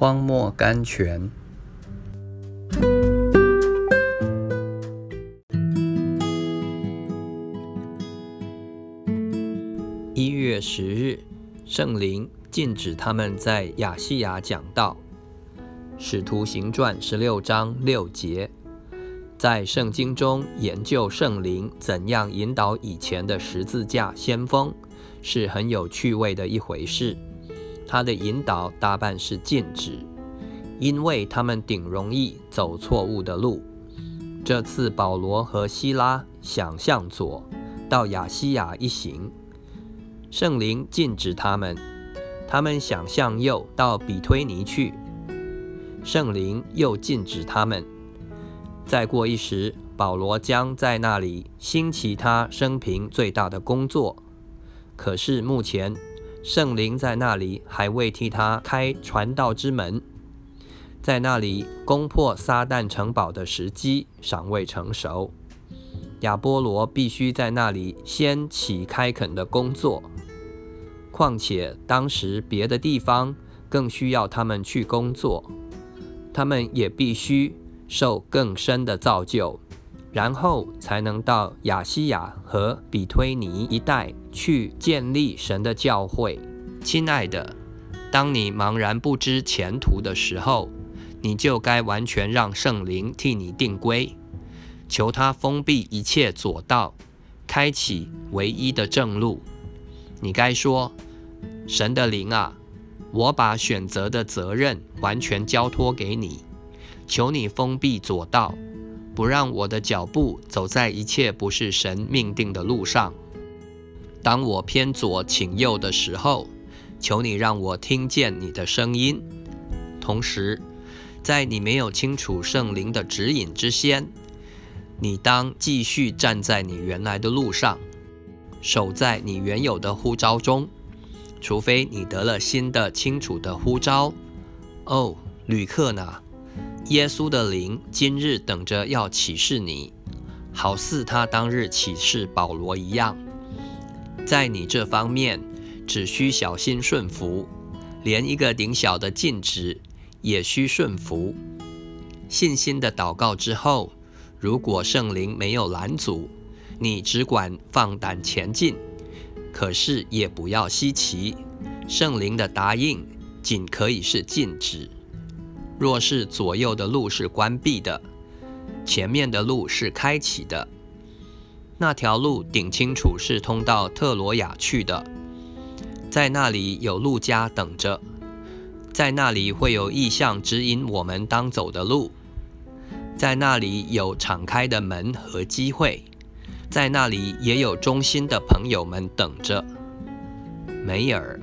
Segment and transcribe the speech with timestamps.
[0.00, 1.28] 荒漠甘泉。
[10.14, 11.18] 一月十日，
[11.64, 14.96] 圣灵禁止他们在亚细亚讲道。
[15.98, 18.48] 使徒行传十六章六节，
[19.36, 24.72] 在圣经中研究圣灵怎样引导以前的十字架先锋，
[25.22, 27.16] 是很有趣味的一回事。
[27.88, 29.98] 他的引导大半是禁止，
[30.78, 33.62] 因为他们顶容易走错误的路。
[34.44, 37.42] 这次保罗和希拉想向左
[37.88, 39.32] 到亚细亚一行，
[40.30, 41.74] 圣灵禁止他们；
[42.46, 44.92] 他们想向右到比推尼去，
[46.04, 47.82] 圣灵又禁止他们。
[48.84, 54.22] 再过一时，保罗将在那里兴起他生平最大的工作。
[54.94, 55.96] 可是目前。
[56.48, 60.00] 圣灵在那里还未替他开传道之门，
[61.02, 65.30] 在那里攻破撒旦城堡的时机尚未成熟。
[66.20, 70.02] 亚波罗必须在那里先起开垦的工作，
[71.10, 73.36] 况且当时别的地方
[73.68, 75.44] 更需要他们去工作，
[76.32, 77.54] 他们也必须
[77.86, 79.60] 受更深的造就。
[80.10, 86.40] 然后才能到亚西亚和比推尼一带去建立神的教会。
[86.82, 87.54] 亲爱的，
[88.10, 90.70] 当你茫然不知前途的时候，
[91.20, 94.16] 你就该完全让圣灵替你定规，
[94.88, 96.94] 求他封闭一切左道，
[97.46, 99.42] 开启唯一的正路。
[100.20, 100.90] 你该说
[101.68, 102.56] ：“神的灵啊，
[103.12, 106.38] 我把选择的责任完全交托给你，
[107.06, 108.54] 求你封闭左道。”
[109.18, 113.12] 不让我的脚步走在一切不是神命定的路上。
[114.22, 116.46] 当我偏左请右的时候，
[117.00, 119.20] 求你让我听见你的声音。
[120.00, 120.62] 同时，
[121.20, 124.06] 在你没有清楚圣灵的指引之先，
[125.00, 127.76] 你当继续站在你原来的路上，
[128.60, 130.68] 守在你原有的呼召中，
[131.40, 134.12] 除非你得了新的清楚的呼召。
[134.84, 136.22] 哦，旅客呢？
[136.90, 139.92] 耶稣的灵今日等着要启示你，
[140.54, 143.14] 好似他当日启示保罗一样。
[144.24, 145.38] 在你这方面，
[145.86, 147.46] 只需小心顺服，
[148.04, 149.78] 连一个顶小的禁止
[150.22, 151.34] 也需顺服。
[152.26, 153.92] 信心的祷告之后，
[154.38, 156.26] 如果圣灵没有拦阻，
[156.78, 158.74] 你只管放胆前进。
[159.52, 161.36] 可是也不要稀奇，
[161.86, 163.06] 圣灵的答应
[163.42, 164.88] 仅可以是禁止。
[165.78, 168.00] 若是左右的路是关闭的，
[168.84, 170.66] 前面的路是开启的，
[171.78, 175.04] 那条路顶清楚是通到特罗亚去的，
[176.10, 178.00] 在那里有路家等着，
[178.92, 182.10] 在那里会有意象指引我们当走的路，
[183.16, 186.02] 在那里有敞开的门和机会，
[186.68, 189.64] 在那里也有忠心的朋友们等着。
[190.84, 191.38] 梅尔。